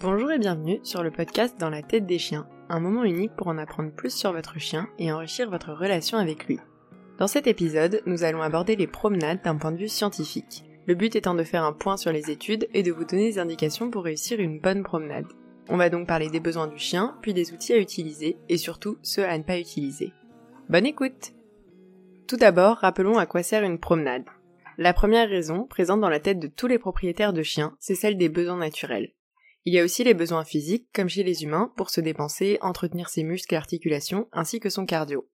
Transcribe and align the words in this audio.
Bonjour 0.00 0.30
et 0.30 0.38
bienvenue 0.38 0.78
sur 0.84 1.02
le 1.02 1.10
podcast 1.10 1.58
Dans 1.58 1.70
la 1.70 1.82
tête 1.82 2.06
des 2.06 2.20
chiens, 2.20 2.46
un 2.68 2.78
moment 2.78 3.02
unique 3.02 3.34
pour 3.34 3.48
en 3.48 3.58
apprendre 3.58 3.90
plus 3.90 4.14
sur 4.14 4.32
votre 4.32 4.56
chien 4.60 4.86
et 4.96 5.10
enrichir 5.10 5.50
votre 5.50 5.72
relation 5.72 6.18
avec 6.18 6.46
lui. 6.46 6.60
Dans 7.18 7.26
cet 7.26 7.48
épisode, 7.48 8.00
nous 8.06 8.22
allons 8.22 8.40
aborder 8.40 8.76
les 8.76 8.86
promenades 8.86 9.42
d'un 9.42 9.56
point 9.56 9.72
de 9.72 9.76
vue 9.76 9.88
scientifique, 9.88 10.62
le 10.86 10.94
but 10.94 11.16
étant 11.16 11.34
de 11.34 11.42
faire 11.42 11.64
un 11.64 11.72
point 11.72 11.96
sur 11.96 12.12
les 12.12 12.30
études 12.30 12.68
et 12.74 12.84
de 12.84 12.92
vous 12.92 13.04
donner 13.04 13.24
des 13.28 13.38
indications 13.40 13.90
pour 13.90 14.04
réussir 14.04 14.38
une 14.38 14.60
bonne 14.60 14.84
promenade. 14.84 15.26
On 15.68 15.76
va 15.76 15.90
donc 15.90 16.06
parler 16.06 16.28
des 16.28 16.38
besoins 16.38 16.68
du 16.68 16.78
chien, 16.78 17.16
puis 17.20 17.34
des 17.34 17.52
outils 17.52 17.72
à 17.72 17.78
utiliser 17.78 18.36
et 18.48 18.56
surtout 18.56 18.98
ceux 19.02 19.24
à 19.24 19.36
ne 19.36 19.42
pas 19.42 19.58
utiliser. 19.58 20.12
Bonne 20.68 20.86
écoute 20.86 21.32
Tout 22.28 22.36
d'abord, 22.36 22.76
rappelons 22.76 23.18
à 23.18 23.26
quoi 23.26 23.42
sert 23.42 23.64
une 23.64 23.80
promenade. 23.80 24.26
La 24.76 24.92
première 24.92 25.28
raison, 25.28 25.64
présente 25.64 26.00
dans 26.00 26.08
la 26.08 26.20
tête 26.20 26.38
de 26.38 26.46
tous 26.46 26.68
les 26.68 26.78
propriétaires 26.78 27.32
de 27.32 27.42
chiens, 27.42 27.74
c'est 27.80 27.96
celle 27.96 28.16
des 28.16 28.28
besoins 28.28 28.58
naturels. 28.58 29.10
Il 29.64 29.74
y 29.74 29.78
a 29.78 29.84
aussi 29.84 30.04
les 30.04 30.14
besoins 30.14 30.44
physiques, 30.44 30.88
comme 30.94 31.08
chez 31.08 31.22
les 31.22 31.44
humains, 31.44 31.72
pour 31.76 31.90
se 31.90 32.00
dépenser, 32.00 32.58
entretenir 32.60 33.08
ses 33.08 33.22
muscles 33.22 33.54
et 33.54 33.58
articulations, 33.58 34.28
ainsi 34.32 34.60
que 34.60 34.70
son 34.70 34.86
cardio. 34.86 35.28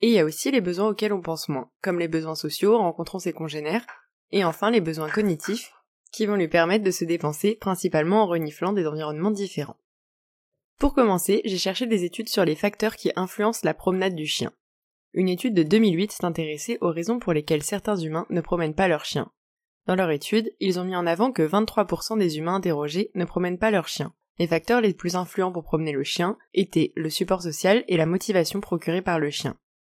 Et 0.00 0.08
il 0.08 0.12
y 0.12 0.18
a 0.18 0.24
aussi 0.24 0.50
les 0.50 0.60
besoins 0.60 0.88
auxquels 0.88 1.12
on 1.12 1.22
pense 1.22 1.48
moins, 1.48 1.70
comme 1.82 1.98
les 1.98 2.08
besoins 2.08 2.34
sociaux, 2.34 2.76
rencontrant 2.76 3.18
ses 3.18 3.32
congénères, 3.32 3.86
et 4.32 4.44
enfin 4.44 4.70
les 4.70 4.80
besoins 4.80 5.08
cognitifs, 5.08 5.72
qui 6.12 6.26
vont 6.26 6.36
lui 6.36 6.48
permettre 6.48 6.84
de 6.84 6.90
se 6.90 7.04
dépenser 7.04 7.56
principalement 7.56 8.22
en 8.22 8.26
reniflant 8.26 8.72
des 8.72 8.86
environnements 8.86 9.30
différents. 9.30 9.78
Pour 10.78 10.94
commencer, 10.94 11.40
j'ai 11.44 11.58
cherché 11.58 11.86
des 11.86 12.04
études 12.04 12.28
sur 12.28 12.44
les 12.44 12.56
facteurs 12.56 12.96
qui 12.96 13.12
influencent 13.16 13.60
la 13.64 13.74
promenade 13.74 14.14
du 14.14 14.26
chien. 14.26 14.52
Une 15.12 15.28
étude 15.28 15.54
de 15.54 15.62
2008 15.62 16.12
s'est 16.12 16.24
intéressée 16.24 16.78
aux 16.80 16.90
raisons 16.90 17.18
pour 17.18 17.32
lesquelles 17.32 17.62
certains 17.62 17.96
humains 17.96 18.26
ne 18.30 18.40
promènent 18.40 18.74
pas 18.74 18.88
leur 18.88 19.04
chien, 19.04 19.30
dans 19.86 19.94
leur 19.96 20.10
étude, 20.10 20.50
ils 20.60 20.80
ont 20.80 20.84
mis 20.84 20.96
en 20.96 21.06
avant 21.06 21.30
que 21.30 21.42
23% 21.42 22.18
des 22.18 22.38
humains 22.38 22.54
interrogés 22.54 23.10
ne 23.14 23.24
promènent 23.24 23.58
pas 23.58 23.70
leur 23.70 23.88
chien. 23.88 24.12
Les 24.38 24.46
facteurs 24.46 24.80
les 24.80 24.94
plus 24.94 25.14
influents 25.14 25.52
pour 25.52 25.62
promener 25.62 25.92
le 25.92 26.02
chien 26.02 26.36
étaient 26.54 26.92
le 26.96 27.10
support 27.10 27.42
social 27.42 27.84
et 27.86 27.96
la 27.96 28.06
motivation 28.06 28.60
procurée 28.60 29.02
par 29.02 29.18
le 29.18 29.30
chien. 29.30 29.56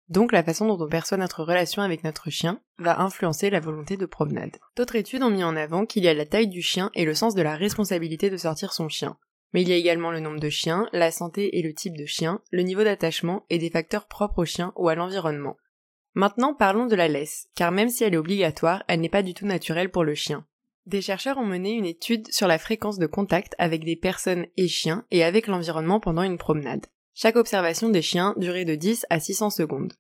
Donc 0.09 0.31
la 0.31 0.44
façon 0.44 0.67
dont 0.67 0.83
on 0.83 0.89
perçoit 0.89 1.17
notre 1.17 1.44
relation 1.44 1.81
avec 1.81 2.03
notre 2.03 2.30
chien 2.30 2.59
va 2.78 3.02
influencer 3.02 3.50
la 3.50 3.59
volonté 3.59 3.97
de 3.97 4.06
promenade. 4.06 4.58
D'autres 4.75 4.97
études 4.97 5.23
ont 5.23 5.31
mis 5.31 5.44
en 5.44 5.56
avant 5.56 5.86
qu'il 5.86 6.03
y 6.03 6.08
a 6.08 6.13
la 6.13 6.25
taille 6.25 6.47
du 6.47 6.61
chien 6.61 6.91
et 6.94 7.06
le 7.06 7.16
sens 7.16 7.33
de 7.33 7.41
la 7.41 7.56
responsabilité 7.56 8.30
de 8.30 8.38
sortir 8.38 8.73
son 8.73 8.89
chien. 8.89 9.17
Mais 9.53 9.61
il 9.61 9.69
y 9.69 9.73
a 9.73 9.78
également 9.78 10.11
le 10.11 10.19
nombre 10.19 10.39
de 10.39 10.50
chiens, 10.50 10.88
la 10.91 11.11
santé 11.11 11.58
et 11.58 11.61
le 11.61 11.73
type 11.73 11.97
de 11.97 12.06
chien, 12.06 12.41
le 12.52 12.61
niveau 12.61 12.83
d'attachement 12.83 13.45
et 13.50 13.58
des 13.58 13.69
facteurs 13.69 14.08
propres 14.08 14.39
au 14.39 14.45
chien 14.45 14.73
ou 14.75 14.89
à 14.89 14.95
l'environnement. 14.95 15.56
Maintenant 16.16 16.53
parlons 16.53 16.85
de 16.85 16.95
la 16.95 17.09
laisse, 17.09 17.49
car 17.55 17.71
même 17.71 17.89
si 17.89 18.05
elle 18.05 18.13
est 18.13 18.17
obligatoire, 18.17 18.83
elle 18.88 19.02
n'est 19.02 19.09
pas 19.09 19.21
du 19.21 19.33
tout 19.33 19.45
naturelle 19.45 19.91
pour 19.91 20.05
le 20.05 20.16
chien. 20.16 20.45
Des 20.85 21.02
chercheurs 21.02 21.38
ont 21.38 21.45
mené 21.45 21.72
une 21.73 21.85
étude 21.85 22.31
sur 22.31 22.47
la 22.47 22.57
fréquence 22.57 22.99
de 22.99 23.05
contact 23.05 23.53
avec 23.57 23.83
des 23.83 23.97
personnes 23.97 24.45
et 24.55 24.69
chiens 24.69 25.03
et 25.11 25.25
avec 25.25 25.47
l'environnement 25.47 25.99
pendant 25.99 26.23
une 26.23 26.38
promenade. 26.38 26.85
Chaque 27.13 27.35
observation 27.35 27.89
des 27.89 28.02
chiens 28.02 28.33
durait 28.38 28.66
de 28.66 28.75
10 28.75 29.05
à 29.09 29.19
600 29.19 29.49
secondes. 29.49 29.94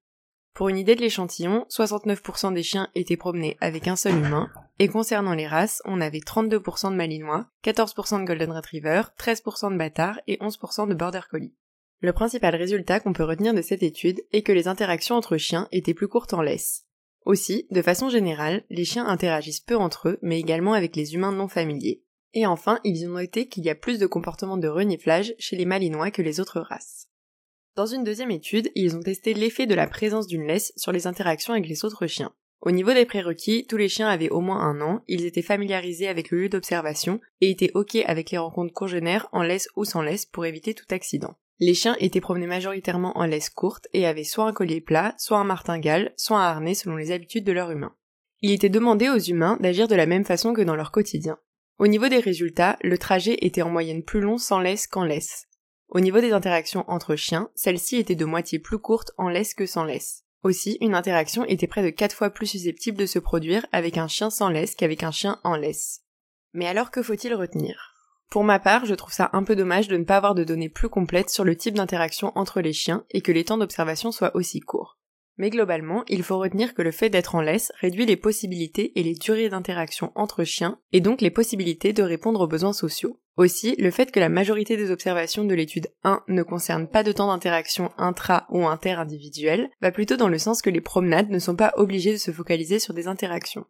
Pour 0.53 0.69
une 0.69 0.77
idée 0.77 0.95
de 0.95 1.01
l'échantillon, 1.01 1.65
69% 1.69 2.53
des 2.53 2.63
chiens 2.63 2.89
étaient 2.95 3.17
promenés 3.17 3.57
avec 3.59 3.89
un 3.89 3.97
seul 3.97 4.15
humain, 4.15 4.49
et 4.79 4.87
concernant 4.87 5.33
les 5.33 5.47
races, 5.47 5.81
on 5.83 5.99
avait 5.99 6.19
32% 6.19 6.91
de 6.91 6.95
malinois, 6.95 7.47
14% 7.65 8.21
de 8.21 8.25
golden 8.25 8.53
retriever, 8.53 9.01
13% 9.19 9.73
de 9.73 9.77
bâtards 9.77 10.19
et 10.27 10.37
11% 10.37 10.87
de 10.87 10.93
border 10.93 11.21
collie. 11.29 11.53
Le 12.01 12.13
principal 12.13 12.55
résultat 12.55 12.99
qu'on 12.99 13.13
peut 13.13 13.23
retenir 13.23 13.53
de 13.53 13.61
cette 13.61 13.83
étude 13.83 14.21
est 14.31 14.41
que 14.41 14.51
les 14.51 14.67
interactions 14.67 15.15
entre 15.15 15.37
chiens 15.37 15.67
étaient 15.71 15.93
plus 15.93 16.07
courtes 16.07 16.33
en 16.33 16.41
laisse. 16.41 16.85
Aussi, 17.25 17.65
de 17.71 17.81
façon 17.81 18.09
générale, 18.09 18.63
les 18.69 18.85
chiens 18.85 19.07
interagissent 19.07 19.59
peu 19.59 19.75
entre 19.75 20.09
eux, 20.09 20.19
mais 20.21 20.39
également 20.39 20.73
avec 20.73 20.95
les 20.95 21.15
humains 21.15 21.31
non 21.31 21.47
familiers. 21.47 22.03
Et 22.33 22.45
enfin, 22.45 22.79
ils 22.83 23.07
ont 23.07 23.13
noté 23.13 23.47
qu'il 23.47 23.63
y 23.63 23.69
a 23.69 23.75
plus 23.75 23.97
de 23.97 24.05
comportements 24.05 24.57
de 24.57 24.67
reniflage 24.67 25.33
chez 25.39 25.55
les 25.55 25.65
malinois 25.65 26.11
que 26.11 26.21
les 26.21 26.39
autres 26.39 26.59
races. 26.59 27.07
Dans 27.75 27.85
une 27.85 28.03
deuxième 28.03 28.31
étude, 28.31 28.71
ils 28.75 28.95
ont 28.95 29.01
testé 29.01 29.33
l'effet 29.33 29.65
de 29.65 29.75
la 29.75 29.87
présence 29.87 30.27
d'une 30.27 30.45
laisse 30.45 30.71
sur 30.77 30.91
les 30.91 31.07
interactions 31.07 31.53
avec 31.53 31.67
les 31.67 31.83
autres 31.83 32.07
chiens. 32.07 32.33
Au 32.61 32.71
niveau 32.71 32.93
des 32.93 33.05
prérequis, 33.05 33.65
tous 33.67 33.77
les 33.77 33.89
chiens 33.89 34.07
avaient 34.07 34.29
au 34.29 34.41
moins 34.41 34.59
un 34.59 34.81
an, 34.81 35.03
ils 35.07 35.25
étaient 35.25 35.41
familiarisés 35.41 36.07
avec 36.07 36.29
le 36.29 36.41
lieu 36.41 36.49
d'observation 36.49 37.19
et 37.41 37.49
étaient 37.49 37.71
ok 37.73 37.95
avec 38.05 38.31
les 38.31 38.37
rencontres 38.37 38.73
congénères 38.73 39.27
en 39.31 39.41
laisse 39.41 39.67
ou 39.75 39.85
sans 39.85 40.01
laisse 40.01 40.25
pour 40.25 40.45
éviter 40.45 40.73
tout 40.73 40.85
accident. 40.89 41.35
Les 41.59 41.73
chiens 41.73 41.95
étaient 41.99 42.21
promenés 42.21 42.47
majoritairement 42.47 43.17
en 43.17 43.25
laisse 43.25 43.49
courte 43.49 43.87
et 43.93 44.05
avaient 44.05 44.25
soit 44.25 44.45
un 44.45 44.53
collier 44.53 44.81
plat, 44.81 45.15
soit 45.17 45.37
un 45.37 45.45
martingale, 45.45 46.13
soit 46.17 46.37
un 46.37 46.41
harnais 46.49 46.73
selon 46.73 46.97
les 46.97 47.11
habitudes 47.11 47.45
de 47.45 47.53
leur 47.53 47.71
humain. 47.71 47.95
Il 48.41 48.51
était 48.51 48.69
demandé 48.69 49.09
aux 49.09 49.17
humains 49.17 49.57
d'agir 49.61 49.87
de 49.87 49.95
la 49.95 50.05
même 50.05 50.25
façon 50.25 50.53
que 50.53 50.61
dans 50.61 50.75
leur 50.75 50.91
quotidien. 50.91 51.37
Au 51.79 51.87
niveau 51.87 52.09
des 52.09 52.19
résultats, 52.19 52.77
le 52.83 52.97
trajet 52.97 53.37
était 53.41 53.61
en 53.61 53.69
moyenne 53.69 54.03
plus 54.03 54.19
long 54.19 54.37
sans 54.37 54.59
laisse 54.59 54.87
qu'en 54.87 55.05
laisse. 55.05 55.45
Au 55.87 55.99
niveau 55.99 56.19
des 56.19 56.33
interactions 56.33 56.83
entre 56.89 57.15
chiens, 57.15 57.49
celle-ci 57.55 57.97
était 57.97 58.15
de 58.15 58.25
moitié 58.25 58.59
plus 58.59 58.79
courte 58.79 59.11
en 59.17 59.29
laisse 59.29 59.53
que 59.53 59.65
sans 59.65 59.85
laisse. 59.85 60.23
Aussi, 60.43 60.77
une 60.81 60.93
interaction 60.93 61.45
était 61.45 61.67
près 61.67 61.83
de 61.83 61.89
4 61.89 62.15
fois 62.15 62.29
plus 62.29 62.47
susceptible 62.47 62.97
de 62.97 63.05
se 63.05 63.19
produire 63.19 63.65
avec 63.71 63.97
un 63.97 64.07
chien 64.07 64.29
sans 64.29 64.49
laisse 64.49 64.75
qu'avec 64.75 65.03
un 65.03 65.11
chien 65.11 65.39
en 65.43 65.55
laisse. 65.55 66.01
Mais 66.53 66.67
alors 66.67 66.91
que 66.91 67.01
faut-il 67.01 67.33
retenir? 67.33 67.94
Pour 68.29 68.43
ma 68.43 68.59
part, 68.59 68.85
je 68.85 68.95
trouve 68.95 69.13
ça 69.13 69.29
un 69.33 69.43
peu 69.43 69.55
dommage 69.55 69.87
de 69.87 69.97
ne 69.97 70.03
pas 70.03 70.17
avoir 70.17 70.35
de 70.35 70.43
données 70.43 70.69
plus 70.69 70.89
complètes 70.89 71.29
sur 71.29 71.43
le 71.43 71.55
type 71.55 71.75
d'interaction 71.75 72.31
entre 72.35 72.61
les 72.61 72.73
chiens 72.73 73.05
et 73.11 73.21
que 73.21 73.31
les 73.31 73.45
temps 73.45 73.57
d'observation 73.57 74.11
soient 74.11 74.35
aussi 74.35 74.59
courts. 74.59 74.97
Mais 75.37 75.49
globalement, 75.49 76.03
il 76.07 76.23
faut 76.23 76.39
retenir 76.39 76.73
que 76.73 76.81
le 76.81 76.91
fait 76.91 77.09
d'être 77.09 77.35
en 77.35 77.41
laisse 77.41 77.71
réduit 77.81 78.05
les 78.05 78.15
possibilités 78.15 78.97
et 78.97 79.03
les 79.03 79.15
durées 79.15 79.49
d'interaction 79.49 80.11
entre 80.15 80.45
chiens, 80.45 80.79
et 80.93 81.01
donc 81.01 81.19
les 81.21 81.29
possibilités 81.29 81.91
de 81.91 82.03
répondre 82.03 82.39
aux 82.39 82.47
besoins 82.47 82.73
sociaux. 82.73 83.19
Aussi, 83.35 83.75
le 83.75 83.91
fait 83.91 84.11
que 84.11 84.19
la 84.21 84.29
majorité 84.29 84.77
des 84.77 84.91
observations 84.91 85.43
de 85.43 85.53
l'étude 85.53 85.89
1 86.03 86.23
ne 86.29 86.43
concernent 86.43 86.87
pas 86.87 87.03
de 87.03 87.11
temps 87.11 87.27
d'interaction 87.27 87.91
intra 87.97 88.47
ou 88.49 88.65
inter-individuel 88.65 89.69
va 89.81 89.91
plutôt 89.91 90.15
dans 90.15 90.29
le 90.29 90.37
sens 90.37 90.61
que 90.61 90.69
les 90.69 90.79
promenades 90.79 91.29
ne 91.29 91.39
sont 91.39 91.57
pas 91.57 91.73
obligées 91.75 92.13
de 92.13 92.17
se 92.17 92.31
focaliser 92.31 92.79
sur 92.79 92.93
des 92.93 93.07
interactions. 93.07 93.65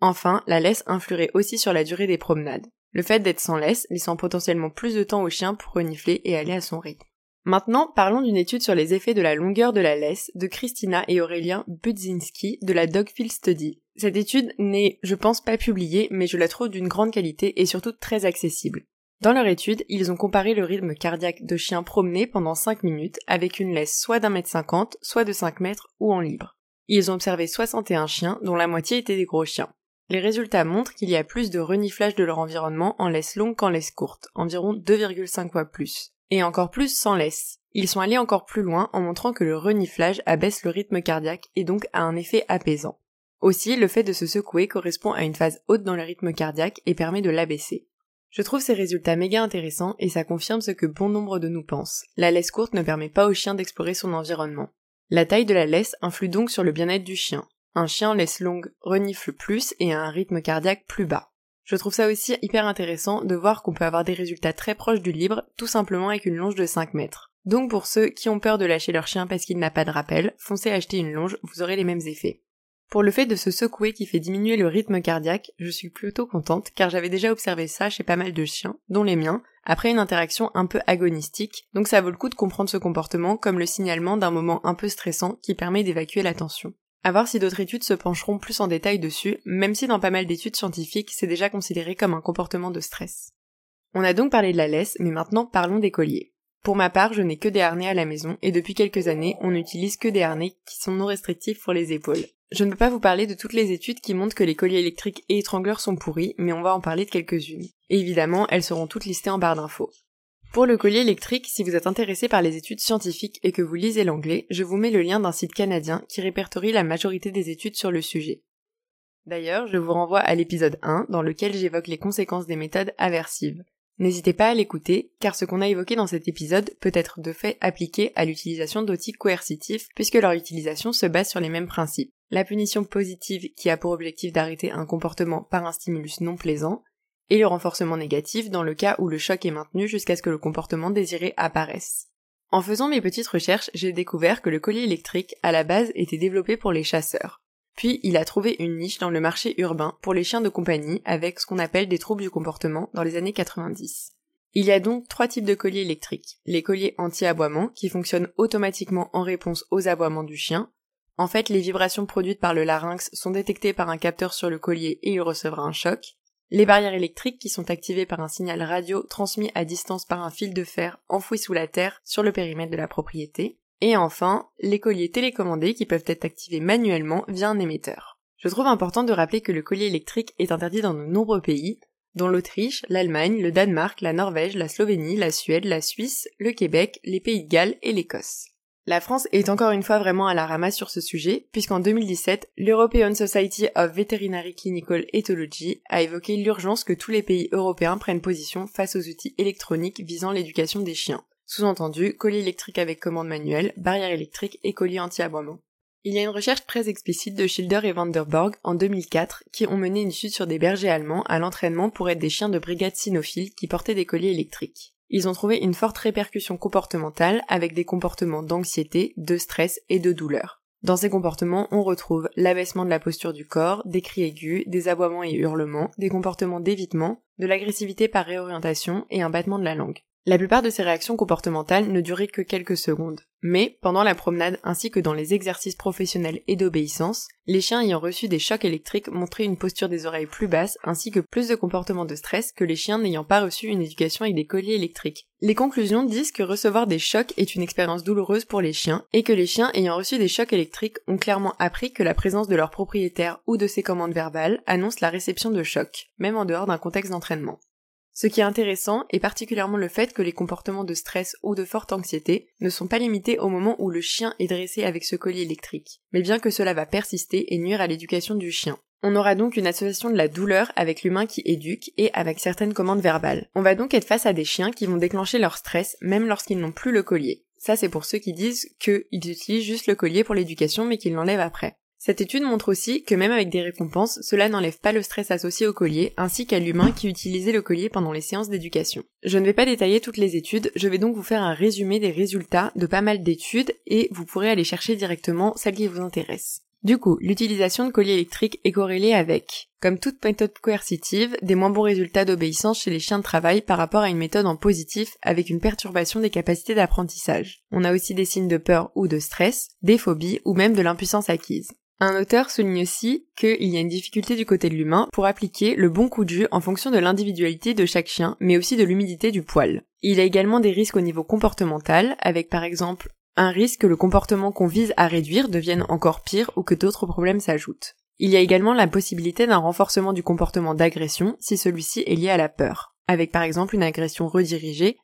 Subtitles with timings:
[0.00, 2.66] Enfin, la laisse influerait aussi sur la durée des promenades.
[2.92, 6.36] Le fait d'être sans laisse laissant potentiellement plus de temps au chien pour renifler et
[6.36, 7.06] aller à son rythme.
[7.44, 11.04] Maintenant, parlons d'une étude sur les effets de la longueur de la laisse de Christina
[11.08, 13.80] et Aurélien Budzinski de la Dogfield Study.
[13.96, 17.66] Cette étude n'est, je pense, pas publiée, mais je la trouve d'une grande qualité et
[17.66, 18.84] surtout très accessible.
[19.20, 23.18] Dans leur étude, ils ont comparé le rythme cardiaque de chiens promenés pendant 5 minutes
[23.26, 26.56] avec une laisse soit d'un mètre cinquante, soit de 5 mètres ou en libre.
[26.88, 29.72] Ils ont observé 61 chiens, dont la moitié étaient des gros chiens.
[30.12, 33.56] Les résultats montrent qu'il y a plus de reniflage de leur environnement en laisse longue
[33.56, 36.12] qu'en laisse courte, environ 2,5 fois plus.
[36.30, 37.60] Et encore plus sans laisse.
[37.72, 41.46] Ils sont allés encore plus loin en montrant que le reniflage abaisse le rythme cardiaque
[41.56, 42.98] et donc a un effet apaisant.
[43.40, 46.82] Aussi, le fait de se secouer correspond à une phase haute dans le rythme cardiaque
[46.84, 47.86] et permet de l'abaisser.
[48.28, 51.64] Je trouve ces résultats méga intéressants et ça confirme ce que bon nombre de nous
[51.64, 52.04] pensent.
[52.18, 54.68] La laisse courte ne permet pas au chien d'explorer son environnement.
[55.08, 57.46] La taille de la laisse influe donc sur le bien-être du chien.
[57.74, 61.30] Un chien laisse longue renifle plus et a un rythme cardiaque plus bas.
[61.64, 65.00] Je trouve ça aussi hyper intéressant de voir qu'on peut avoir des résultats très proches
[65.00, 67.32] du libre tout simplement avec une longe de 5 mètres.
[67.44, 69.90] Donc pour ceux qui ont peur de lâcher leur chien parce qu'il n'a pas de
[69.90, 72.42] rappel, foncez acheter une longe, vous aurez les mêmes effets.
[72.90, 76.26] Pour le fait de se secouer qui fait diminuer le rythme cardiaque, je suis plutôt
[76.26, 79.90] contente car j'avais déjà observé ça chez pas mal de chiens, dont les miens, après
[79.90, 83.58] une interaction un peu agonistique, donc ça vaut le coup de comprendre ce comportement comme
[83.58, 86.74] le signalement d'un moment un peu stressant qui permet d'évacuer la tension.
[87.04, 90.10] À voir si d'autres études se pencheront plus en détail dessus, même si dans pas
[90.10, 93.32] mal d'études scientifiques c'est déjà considéré comme un comportement de stress.
[93.94, 96.32] On a donc parlé de la laisse, mais maintenant parlons des colliers.
[96.62, 99.36] Pour ma part, je n'ai que des harnais à la maison et depuis quelques années,
[99.40, 102.24] on n'utilise que des harnais qui sont non restrictifs pour les épaules.
[102.52, 104.78] Je ne peux pas vous parler de toutes les études qui montrent que les colliers
[104.78, 107.66] électriques et étrangleurs sont pourris, mais on va en parler de quelques-unes.
[107.90, 109.90] Et évidemment, elles seront toutes listées en barre d'infos.
[110.52, 113.74] Pour le collier électrique, si vous êtes intéressé par les études scientifiques et que vous
[113.74, 117.48] lisez l'anglais, je vous mets le lien d'un site canadien qui répertorie la majorité des
[117.48, 118.42] études sur le sujet.
[119.24, 123.64] D'ailleurs, je vous renvoie à l'épisode 1 dans lequel j'évoque les conséquences des méthodes aversives.
[123.98, 127.32] N'hésitez pas à l'écouter, car ce qu'on a évoqué dans cet épisode peut être de
[127.32, 132.12] fait appliqué à l'utilisation d'outils coercitifs, puisque leur utilisation se base sur les mêmes principes.
[132.30, 136.82] La punition positive qui a pour objectif d'arrêter un comportement par un stimulus non plaisant,
[137.32, 140.28] et le renforcement négatif dans le cas où le choc est maintenu jusqu'à ce que
[140.28, 142.08] le comportement désiré apparaisse.
[142.50, 146.18] En faisant mes petites recherches, j'ai découvert que le collier électrique, à la base, était
[146.18, 147.40] développé pour les chasseurs.
[147.74, 151.00] Puis il a trouvé une niche dans le marché urbain pour les chiens de compagnie
[151.06, 154.12] avec ce qu'on appelle des troubles du comportement dans les années 90.
[154.52, 156.38] Il y a donc trois types de colliers électriques.
[156.44, 160.70] Les colliers anti-aboiement qui fonctionnent automatiquement en réponse aux aboiements du chien.
[161.16, 164.58] En fait, les vibrations produites par le larynx sont détectées par un capteur sur le
[164.58, 166.18] collier et il recevra un choc.
[166.54, 170.28] Les barrières électriques qui sont activées par un signal radio transmis à distance par un
[170.28, 173.58] fil de fer enfoui sous la terre sur le périmètre de la propriété.
[173.80, 178.18] Et enfin, les colliers télécommandés qui peuvent être activés manuellement via un émetteur.
[178.36, 181.80] Je trouve important de rappeler que le collier électrique est interdit dans de nombreux pays,
[182.16, 187.00] dont l'Autriche, l'Allemagne, le Danemark, la Norvège, la Slovénie, la Suède, la Suisse, le Québec,
[187.02, 188.51] les Pays de Galles et l'Écosse.
[188.84, 192.50] La France est encore une fois vraiment à la ramasse sur ce sujet, puisqu'en 2017,
[192.56, 198.20] l'European Society of Veterinary Clinical Ethology a évoqué l'urgence que tous les pays européens prennent
[198.20, 201.22] position face aux outils électroniques visant l'éducation des chiens.
[201.46, 205.60] Sous-entendu, collier électrique avec commande manuelle, barrière électrique et collier anti-aboiement.
[206.02, 209.76] Il y a une recherche très explicite de Schilder et Vanderborg en 2004 qui ont
[209.76, 212.96] mené une étude sur des bergers allemands à l'entraînement pour être des chiens de brigade
[212.96, 214.96] cynophiles qui portaient des colliers électriques.
[215.14, 220.10] Ils ont trouvé une forte répercussion comportementale avec des comportements d'anxiété, de stress et de
[220.10, 220.62] douleur.
[220.82, 224.88] Dans ces comportements, on retrouve l'abaissement de la posture du corps, des cris aigus, des
[224.88, 229.74] aboiements et hurlements, des comportements d'évitement, de l'agressivité par réorientation et un battement de la
[229.74, 230.00] langue.
[230.24, 233.22] La plupart de ces réactions comportementales ne duraient que quelques secondes.
[233.40, 237.98] Mais, pendant la promenade ainsi que dans les exercices professionnels et d'obéissance, les chiens ayant
[237.98, 241.56] reçu des chocs électriques montraient une posture des oreilles plus basse ainsi que plus de
[241.56, 245.26] comportements de stress que les chiens n'ayant pas reçu une éducation avec des colliers électriques.
[245.40, 249.24] Les conclusions disent que recevoir des chocs est une expérience douloureuse pour les chiens et
[249.24, 252.54] que les chiens ayant reçu des chocs électriques ont clairement appris que la présence de
[252.54, 256.66] leur propriétaire ou de ses commandes verbales annonce la réception de chocs, même en dehors
[256.66, 257.58] d'un contexte d'entraînement.
[258.14, 261.64] Ce qui est intéressant est particulièrement le fait que les comportements de stress ou de
[261.64, 265.16] forte anxiété ne sont pas limités au moment où le chien est dressé avec ce
[265.16, 268.78] collier électrique, mais bien que cela va persister et nuire à l'éducation du chien.
[269.02, 272.74] On aura donc une association de la douleur avec l'humain qui éduque et avec certaines
[272.74, 273.48] commandes verbales.
[273.54, 276.58] On va donc être face à des chiens qui vont déclencher leur stress même lorsqu'ils
[276.58, 277.44] n'ont plus le collier.
[277.56, 281.14] Ça c'est pour ceux qui disent qu'ils utilisent juste le collier pour l'éducation mais qu'ils
[281.14, 281.78] l'enlèvent après.
[282.04, 285.68] Cette étude montre aussi que même avec des récompenses, cela n'enlève pas le stress associé
[285.68, 289.04] au collier, ainsi qu'à l'humain qui utilisait le collier pendant les séances d'éducation.
[289.22, 292.00] Je ne vais pas détailler toutes les études, je vais donc vous faire un résumé
[292.00, 296.00] des résultats de pas mal d'études et vous pourrez aller chercher directement celles qui vous
[296.00, 296.62] intéressent.
[296.82, 301.70] Du coup, l'utilisation de colliers électriques est corrélée avec, comme toute méthode coercitive, des moins
[301.70, 305.16] bons résultats d'obéissance chez les chiens de travail par rapport à une méthode en positif
[305.22, 307.62] avec une perturbation des capacités d'apprentissage.
[307.70, 310.82] On a aussi des signes de peur ou de stress, des phobies ou même de
[310.82, 311.68] l'impuissance acquise.
[312.04, 315.76] Un auteur souligne aussi qu'il y a une difficulté du côté de l'humain pour appliquer
[315.76, 318.82] le bon coup de jus en fonction de l'individualité de chaque chien, mais aussi de
[318.82, 319.84] l'humidité du poil.
[320.00, 323.86] Il y a également des risques au niveau comportemental, avec par exemple un risque que
[323.86, 327.94] le comportement qu'on vise à réduire devienne encore pire ou que d'autres problèmes s'ajoutent.
[328.18, 332.30] Il y a également la possibilité d'un renforcement du comportement d'agression si celui-ci est lié
[332.30, 334.98] à la peur, avec par exemple une agression redirigée.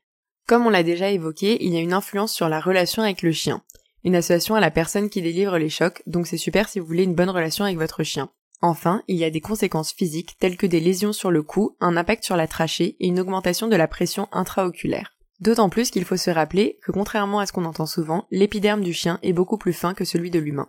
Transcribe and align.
Comme 0.49 0.67
on 0.67 0.71
l'a 0.71 0.83
déjà 0.83 1.11
évoqué, 1.11 1.65
il 1.65 1.73
y 1.73 1.77
a 1.77 1.81
une 1.81 1.93
influence 1.93 2.35
sur 2.35 2.49
la 2.49 2.59
relation 2.59 3.05
avec 3.05 3.23
le 3.23 3.31
chien 3.31 3.63
une 4.09 4.17
association 4.17 4.55
à 4.55 4.61
la 4.61 4.71
personne 4.71 5.11
qui 5.11 5.23
délivre 5.23 5.59
les 5.59 5.69
chocs, 5.69 6.03
donc 6.07 6.27
c'est 6.27 6.39
super 6.39 6.69
si 6.69 6.81
vous 6.81 6.87
voulez 6.87 7.05
une 7.05 7.15
bonne 7.15 7.31
relation 7.31 7.65
avec 7.65 7.77
votre 7.77 8.03
chien. 8.03 8.31
Enfin, 8.61 9.03
il 9.07 9.17
y 9.17 9.25
a 9.25 9.31
des 9.31 9.41
conséquences 9.41 9.93
physiques 9.93 10.37
telles 10.41 10.57
que 10.57 10.67
des 10.67 10.81
lésions 10.81 11.13
sur 11.13 11.31
le 11.31 11.43
cou, 11.43 11.77
un 11.79 11.97
impact 11.97 12.25
sur 12.25 12.35
la 12.35 12.49
trachée 12.49 12.97
et 12.99 13.07
une 13.07 13.21
augmentation 13.21 13.69
de 13.69 13.77
la 13.77 13.87
pression 13.87 14.27
intraoculaire. 14.33 15.13
D'autant 15.41 15.69
plus 15.69 15.91
qu'il 15.91 16.05
faut 16.05 16.17
se 16.17 16.31
rappeler 16.31 16.79
que 16.83 16.91
contrairement 16.91 17.39
à 17.39 17.47
ce 17.47 17.53
qu'on 17.53 17.67
entend 17.67 17.87
souvent, 17.87 18.27
l'épiderme 18.31 18.83
du 18.83 18.93
chien 18.93 19.21
est 19.23 19.33
beaucoup 19.33 19.59
plus 19.59 19.75
fin 19.75 19.95
que 19.95 20.05
celui 20.05 20.31
de 20.31 20.41
l'humain. 20.41 20.69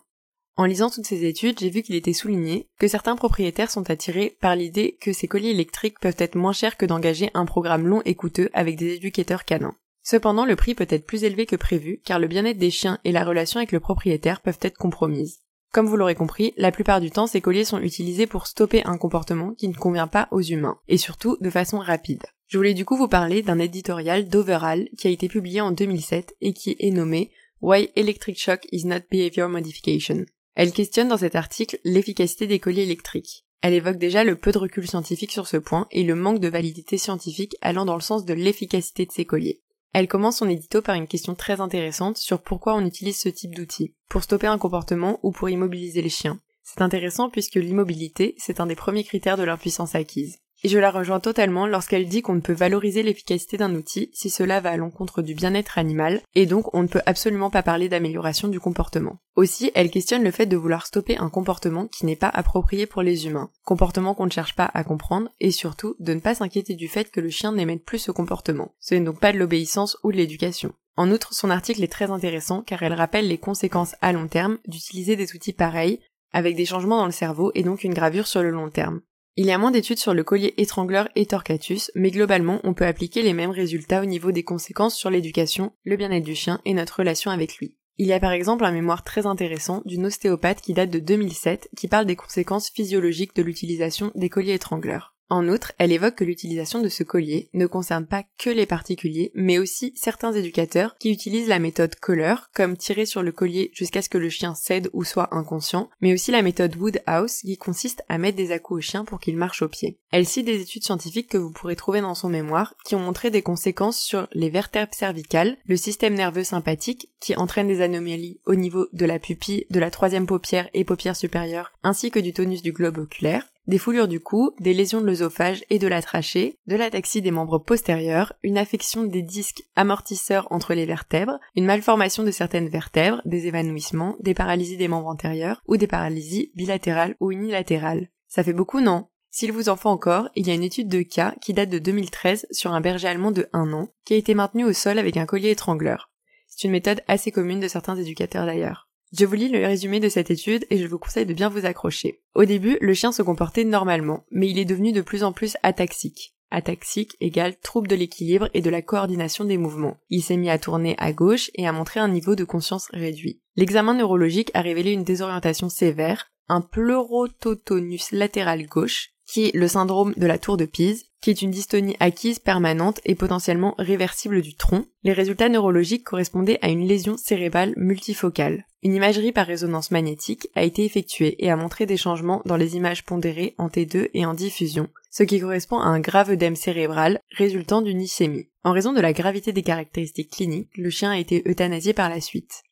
En 0.57 0.65
lisant 0.65 0.89
toutes 0.89 1.07
ces 1.07 1.23
études, 1.23 1.59
j'ai 1.59 1.69
vu 1.69 1.81
qu'il 1.81 1.95
était 1.95 2.13
souligné 2.13 2.67
que 2.77 2.89
certains 2.89 3.15
propriétaires 3.15 3.71
sont 3.71 3.89
attirés 3.89 4.37
par 4.41 4.57
l'idée 4.57 4.97
que 4.99 5.13
ces 5.13 5.29
colliers 5.29 5.51
électriques 5.51 5.99
peuvent 6.01 6.15
être 6.19 6.35
moins 6.35 6.51
chers 6.51 6.75
que 6.75 6.85
d'engager 6.85 7.31
un 7.33 7.45
programme 7.45 7.87
long 7.87 8.01
et 8.03 8.15
coûteux 8.15 8.49
avec 8.53 8.75
des 8.75 8.95
éducateurs 8.95 9.45
canins. 9.45 9.77
Cependant, 10.03 10.45
le 10.45 10.55
prix 10.55 10.75
peut 10.75 10.87
être 10.89 11.05
plus 11.05 11.23
élevé 11.23 11.45
que 11.45 11.55
prévu 11.55 12.01
car 12.05 12.19
le 12.19 12.27
bien-être 12.27 12.57
des 12.57 12.71
chiens 12.71 12.99
et 13.03 13.11
la 13.11 13.23
relation 13.23 13.59
avec 13.59 13.71
le 13.71 13.79
propriétaire 13.79 14.41
peuvent 14.41 14.59
être 14.61 14.77
compromises. 14.77 15.39
Comme 15.71 15.85
vous 15.85 15.97
l'aurez 15.97 16.15
compris, 16.15 16.53
la 16.57 16.71
plupart 16.71 16.99
du 16.99 17.11
temps, 17.11 17.27
ces 17.27 17.41
colliers 17.41 17.63
sont 17.63 17.79
utilisés 17.79 18.25
pour 18.25 18.47
stopper 18.47 18.83
un 18.85 18.97
comportement 18.97 19.53
qui 19.53 19.67
ne 19.67 19.75
convient 19.75 20.07
pas 20.07 20.27
aux 20.31 20.41
humains, 20.41 20.79
et 20.87 20.97
surtout 20.97 21.37
de 21.41 21.49
façon 21.51 21.77
rapide. 21.77 22.23
Je 22.47 22.57
voulais 22.57 22.73
du 22.73 22.85
coup 22.85 22.97
vous 22.97 23.07
parler 23.07 23.43
d'un 23.43 23.59
éditorial 23.59 24.27
d'Overall 24.27 24.89
qui 24.97 25.07
a 25.07 25.11
été 25.11 25.27
publié 25.27 25.61
en 25.61 25.71
2007 25.71 26.35
et 26.41 26.53
qui 26.53 26.75
est 26.79 26.89
nommé 26.89 27.29
Why 27.61 27.91
Electric 27.95 28.41
Shock 28.41 28.61
is 28.71 28.87
not 28.87 29.01
Behavior 29.11 29.47
Modification. 29.47 30.25
Elle 30.55 30.71
questionne 30.71 31.09
dans 31.09 31.17
cet 31.17 31.35
article 31.35 31.77
l'efficacité 31.83 32.47
des 32.47 32.57
colliers 32.57 32.83
électriques. 32.83 33.45
Elle 33.61 33.73
évoque 33.73 33.97
déjà 33.97 34.23
le 34.23 34.35
peu 34.35 34.51
de 34.51 34.57
recul 34.57 34.87
scientifique 34.87 35.31
sur 35.31 35.47
ce 35.47 35.57
point 35.57 35.87
et 35.91 36.03
le 36.03 36.15
manque 36.15 36.39
de 36.39 36.47
validité 36.47 36.97
scientifique 36.97 37.55
allant 37.61 37.85
dans 37.85 37.95
le 37.95 38.01
sens 38.01 38.25
de 38.25 38.33
l'efficacité 38.33 39.05
de 39.05 39.11
ces 39.11 39.25
colliers. 39.25 39.61
Elle 39.93 40.07
commence 40.07 40.37
son 40.37 40.49
édito 40.49 40.81
par 40.81 40.95
une 40.95 41.07
question 41.07 41.33
très 41.33 41.61
intéressante 41.61 42.17
sur 42.17 42.41
pourquoi 42.41 42.75
on 42.75 42.85
utilise 42.85 43.19
ce 43.19 43.29
type 43.29 43.55
d'outil. 43.55 43.95
Pour 44.07 44.23
stopper 44.23 44.47
un 44.47 44.59
comportement 44.59 45.19
ou 45.23 45.31
pour 45.31 45.49
immobiliser 45.49 46.01
les 46.01 46.09
chiens. 46.09 46.39
C'est 46.63 46.81
intéressant 46.81 47.29
puisque 47.29 47.55
l'immobilité, 47.55 48.35
c'est 48.37 48.59
un 48.59 48.67
des 48.67 48.75
premiers 48.75 49.03
critères 49.03 49.37
de 49.37 49.43
l'impuissance 49.43 49.95
acquise. 49.95 50.37
Et 50.63 50.69
je 50.69 50.77
la 50.77 50.91
rejoins 50.91 51.21
totalement 51.21 51.67
lorsqu'elle 51.67 52.07
dit 52.07 52.21
qu'on 52.21 52.35
ne 52.35 52.41
peut 52.41 52.53
valoriser 52.53 53.01
l'efficacité 53.01 53.55
d'un 53.55 53.73
outil 53.75 54.09
si 54.13 54.29
cela 54.29 54.59
va 54.59 54.71
à 54.71 54.77
l'encontre 54.77 55.21
du 55.21 55.33
bien-être 55.33 55.77
animal, 55.77 56.21
et 56.35 56.45
donc 56.45 56.73
on 56.73 56.83
ne 56.83 56.87
peut 56.87 57.01
absolument 57.05 57.49
pas 57.49 57.63
parler 57.63 57.87
d'amélioration 57.87 58.49
du 58.49 58.59
comportement. 58.59 59.19
Aussi, 59.35 59.71
elle 59.73 59.89
questionne 59.89 60.23
le 60.23 60.31
fait 60.31 60.47
de 60.47 60.57
vouloir 60.57 60.85
stopper 60.85 61.17
un 61.17 61.29
comportement 61.29 61.87
qui 61.87 62.05
n'est 62.05 62.17
pas 62.17 62.27
approprié 62.27 62.85
pour 62.85 63.01
les 63.01 63.25
humains, 63.25 63.51
comportement 63.63 64.13
qu'on 64.13 64.25
ne 64.25 64.31
cherche 64.31 64.55
pas 64.55 64.69
à 64.73 64.83
comprendre, 64.83 65.29
et 65.39 65.51
surtout 65.51 65.95
de 65.99 66.13
ne 66.13 66.19
pas 66.19 66.35
s'inquiéter 66.35 66.75
du 66.75 66.89
fait 66.89 67.09
que 67.09 67.21
le 67.21 67.29
chien 67.29 67.53
n'émette 67.53 67.85
plus 67.85 67.99
ce 67.99 68.11
comportement. 68.11 68.73
Ce 68.79 68.95
n'est 68.95 69.05
donc 69.05 69.21
pas 69.21 69.31
de 69.31 69.37
l'obéissance 69.37 69.97
ou 70.03 70.11
de 70.11 70.17
l'éducation. 70.17 70.73
En 70.97 71.09
outre, 71.11 71.33
son 71.33 71.49
article 71.49 71.81
est 71.81 71.91
très 71.91 72.11
intéressant 72.11 72.61
car 72.61 72.83
elle 72.83 72.91
rappelle 72.91 73.29
les 73.29 73.37
conséquences 73.37 73.95
à 74.01 74.11
long 74.11 74.27
terme 74.27 74.57
d'utiliser 74.67 75.15
des 75.15 75.33
outils 75.33 75.53
pareils, 75.53 76.01
avec 76.33 76.57
des 76.57 76.65
changements 76.65 76.97
dans 76.97 77.05
le 77.05 77.13
cerveau 77.13 77.51
et 77.55 77.63
donc 77.63 77.85
une 77.85 77.93
gravure 77.93 78.27
sur 78.27 78.43
le 78.43 78.49
long 78.49 78.69
terme. 78.69 78.99
Il 79.41 79.45
y 79.45 79.53
a 79.53 79.57
moins 79.57 79.71
d'études 79.71 79.99
sur 79.99 80.13
le 80.13 80.25
collier 80.25 80.53
étrangleur 80.57 81.07
et 81.15 81.25
torcatus, 81.25 81.91
mais 81.95 82.11
globalement, 82.11 82.59
on 82.65 82.73
peut 82.73 82.85
appliquer 82.85 83.21
les 83.21 83.31
mêmes 83.31 83.51
résultats 83.51 84.01
au 84.01 84.05
niveau 84.05 84.33
des 84.33 84.43
conséquences 84.43 84.97
sur 84.97 85.09
l'éducation, 85.09 85.71
le 85.85 85.95
bien-être 85.95 86.25
du 86.25 86.35
chien 86.35 86.59
et 86.65 86.73
notre 86.73 86.97
relation 86.97 87.31
avec 87.31 87.55
lui. 87.55 87.73
Il 87.97 88.05
y 88.05 88.11
a 88.11 88.19
par 88.19 88.33
exemple 88.33 88.65
un 88.65 88.73
mémoire 88.73 89.05
très 89.05 89.25
intéressant 89.25 89.81
d'une 89.85 90.07
ostéopathe 90.07 90.59
qui 90.59 90.73
date 90.73 90.89
de 90.89 90.99
2007 90.99 91.69
qui 91.77 91.87
parle 91.87 92.05
des 92.05 92.17
conséquences 92.17 92.69
physiologiques 92.69 93.33
de 93.33 93.41
l'utilisation 93.41 94.11
des 94.13 94.27
colliers 94.27 94.55
étrangleurs. 94.55 95.15
En 95.29 95.47
outre, 95.47 95.73
elle 95.77 95.91
évoque 95.91 96.15
que 96.15 96.23
l'utilisation 96.23 96.81
de 96.81 96.89
ce 96.89 97.03
collier 97.03 97.49
ne 97.53 97.67
concerne 97.67 98.05
pas 98.05 98.23
que 98.37 98.49
les 98.49 98.65
particuliers, 98.65 99.31
mais 99.35 99.59
aussi 99.59 99.93
certains 99.95 100.33
éducateurs 100.33 100.95
qui 100.99 101.11
utilisent 101.11 101.47
la 101.47 101.59
méthode 101.59 101.95
collar, 101.95 102.49
comme 102.53 102.77
tirer 102.77 103.05
sur 103.05 103.21
le 103.21 103.31
collier 103.31 103.69
jusqu'à 103.73 104.01
ce 104.01 104.09
que 104.09 104.17
le 104.17 104.29
chien 104.29 104.55
cède 104.55 104.89
ou 104.93 105.03
soit 105.03 105.33
inconscient, 105.35 105.89
mais 106.01 106.13
aussi 106.13 106.31
la 106.31 106.41
méthode 106.41 106.75
Woodhouse 106.75 107.41
qui 107.41 107.57
consiste 107.57 108.03
à 108.09 108.17
mettre 108.17 108.37
des 108.37 108.51
à 108.51 108.59
au 108.69 108.81
chien 108.81 109.05
pour 109.05 109.19
qu'il 109.19 109.37
marche 109.37 109.61
au 109.61 109.67
pied. 109.67 109.97
Elle 110.11 110.25
cite 110.25 110.45
des 110.45 110.61
études 110.61 110.83
scientifiques 110.83 111.29
que 111.29 111.37
vous 111.37 111.51
pourrez 111.51 111.75
trouver 111.75 112.01
dans 112.01 112.15
son 112.15 112.29
mémoire 112.29 112.75
qui 112.85 112.95
ont 112.95 112.99
montré 112.99 113.31
des 113.31 113.41
conséquences 113.41 113.99
sur 113.99 114.27
les 114.33 114.49
vertèbres 114.49 114.93
cervicales, 114.93 115.57
le 115.65 115.77
système 115.77 116.13
nerveux 116.13 116.43
sympathique 116.43 117.09
qui 117.19 117.35
entraîne 117.35 117.67
des 117.67 117.81
anomalies 117.81 118.39
au 118.45 118.55
niveau 118.55 118.87
de 118.93 119.05
la 119.05 119.19
pupille, 119.19 119.65
de 119.69 119.79
la 119.79 119.91
troisième 119.91 120.25
paupière 120.25 120.69
et 120.73 120.83
paupière 120.83 121.15
supérieure, 121.15 121.71
ainsi 121.83 122.11
que 122.11 122.19
du 122.19 122.33
tonus 122.33 122.61
du 122.61 122.71
globe 122.71 122.97
oculaire, 122.97 123.48
des 123.69 123.77
foulures 123.77 124.07
du 124.07 124.19
cou, 124.19 124.51
des 124.59 124.73
lésions 124.73 124.99
de 124.99 125.05
l'œsophage 125.05 125.63
et 125.69 125.77
de 125.77 125.87
la 125.87 126.01
trachée, 126.01 126.57
de 126.65 126.75
l'ataxie 126.75 127.21
des 127.21 127.29
membres 127.29 127.59
postérieurs, 127.59 128.33
une 128.41 128.57
affection 128.57 129.03
des 129.03 129.21
disques 129.21 129.61
amortisseurs 129.75 130.47
entre 130.49 130.73
les 130.73 130.87
vertèbres, 130.87 131.39
une 131.55 131.67
malformation 131.67 132.23
de 132.23 132.31
certaines 132.31 132.67
vertèbres, 132.67 133.21
des 133.25 133.45
évanouissements, 133.45 134.15
des 134.21 134.33
paralysies 134.33 134.77
des 134.77 134.87
membres 134.87 135.09
antérieurs 135.09 135.61
ou 135.67 135.77
des 135.77 135.85
paralysies 135.85 136.51
bilatérales 136.55 137.15
ou 137.19 137.31
unilatérales. 137.31 138.09
Ça 138.27 138.43
fait 138.43 138.53
beaucoup, 138.53 138.81
non? 138.81 139.05
S'il 139.29 139.51
vous 139.51 139.69
en 139.69 139.75
faut 139.75 139.89
encore, 139.89 140.29
il 140.35 140.47
y 140.47 140.49
a 140.49 140.55
une 140.55 140.63
étude 140.63 140.89
de 140.89 141.03
cas 141.03 141.35
qui 141.39 141.53
date 141.53 141.69
de 141.69 141.77
2013 141.77 142.47
sur 142.49 142.73
un 142.73 142.81
berger 142.81 143.07
allemand 143.07 143.31
de 143.31 143.49
1 143.53 143.71
an 143.71 143.89
qui 144.03 144.15
a 144.15 144.17
été 144.17 144.33
maintenu 144.33 144.65
au 144.65 144.73
sol 144.73 144.97
avec 144.97 145.15
un 145.15 145.27
collier 145.27 145.51
étrangleur. 145.51 146.09
C'est 146.47 146.63
une 146.63 146.71
méthode 146.71 147.03
assez 147.07 147.31
commune 147.31 147.59
de 147.59 147.67
certains 147.67 147.95
éducateurs 147.95 148.47
d'ailleurs. 148.47 148.88
Je 149.11 149.25
vous 149.25 149.33
lis 149.33 149.49
le 149.49 149.65
résumé 149.65 149.99
de 149.99 150.09
cette 150.09 150.29
étude 150.29 150.67
et 150.69 150.77
je 150.77 150.85
vous 150.85 150.99
conseille 150.99 151.25
de 151.25 151.33
bien 151.33 151.49
vous 151.49 151.65
accrocher. 151.65 152.21
Au 152.35 152.45
début, 152.45 152.77
le 152.79 152.93
chien 152.93 153.11
se 153.11 153.23
comportait 153.23 153.63
normalement, 153.63 154.23
mais 154.29 154.47
il 154.49 154.59
est 154.59 154.65
devenu 154.65 154.91
de 154.91 155.01
plus 155.01 155.23
en 155.23 155.31
plus 155.31 155.57
ataxique. 155.63 156.35
Ataxique 156.51 157.15
égale 157.19 157.57
trouble 157.57 157.87
de 157.87 157.95
l'équilibre 157.95 158.49
et 158.53 158.61
de 158.61 158.69
la 158.69 158.81
coordination 158.81 159.45
des 159.45 159.57
mouvements. 159.57 159.97
Il 160.09 160.21
s'est 160.21 160.37
mis 160.37 160.49
à 160.49 160.59
tourner 160.59 160.95
à 160.99 161.11
gauche 161.11 161.49
et 161.55 161.67
à 161.67 161.71
montrer 161.71 161.99
un 161.99 162.07
niveau 162.07 162.35
de 162.35 162.43
conscience 162.43 162.87
réduit. 162.91 163.41
L'examen 163.55 163.95
neurologique 163.95 164.51
a 164.53 164.61
révélé 164.61 164.91
une 164.91 165.03
désorientation 165.03 165.69
sévère, 165.69 166.31
un 166.47 166.61
pleurototonus 166.61 168.11
latéral 168.11 168.65
gauche, 168.67 169.09
qui 169.25 169.47
est 169.47 169.55
le 169.55 169.67
syndrome 169.67 170.13
de 170.17 170.25
la 170.25 170.39
tour 170.39 170.57
de 170.57 170.65
Pise, 170.65 171.08
qui 171.21 171.29
est 171.29 171.41
une 171.41 171.51
dystonie 171.51 171.97
acquise 171.99 172.39
permanente 172.39 173.01
et 173.05 173.15
potentiellement 173.15 173.75
réversible 173.77 174.41
du 174.41 174.55
tronc. 174.55 174.85
Les 175.03 175.13
résultats 175.13 175.49
neurologiques 175.49 176.03
correspondaient 176.03 176.59
à 176.61 176.69
une 176.69 176.87
lésion 176.87 177.17
cérébrale 177.17 177.73
multifocale. 177.77 178.65
Une 178.81 178.95
imagerie 178.95 179.33
par 179.33 179.47
résonance 179.47 179.91
magnétique 179.91 180.47
a 180.55 180.63
été 180.63 180.85
effectuée 180.85 181.35
et 181.43 181.51
a 181.51 181.57
montré 181.57 181.85
des 181.85 181.97
changements 181.97 182.41
dans 182.45 182.55
les 182.55 182.77
images 182.77 183.03
pondérées 183.03 183.55
en 183.57 183.67
T2 183.67 184.09
et 184.13 184.25
en 184.25 184.33
diffusion, 184.33 184.89
ce 185.11 185.23
qui 185.23 185.39
correspond 185.39 185.79
à 185.79 185.87
un 185.87 185.99
grave 185.99 186.31
œdème 186.31 186.55
cérébral 186.55 187.19
résultant 187.31 187.81
d'une 187.81 188.01
ischémie. 188.01 188.47
En 188.63 188.71
raison 188.71 188.93
de 188.93 189.01
la 189.01 189.11
gravité 189.11 189.51
des 189.51 189.63
caractéristiques 189.63 190.31
cliniques, 190.31 190.69
le 190.77 190.89
chien 190.89 191.11
a 191.11 191.17
été 191.17 191.43
euthanasié 191.45 191.93
par 191.93 192.09
la 192.09 192.21
suite. 192.21 192.63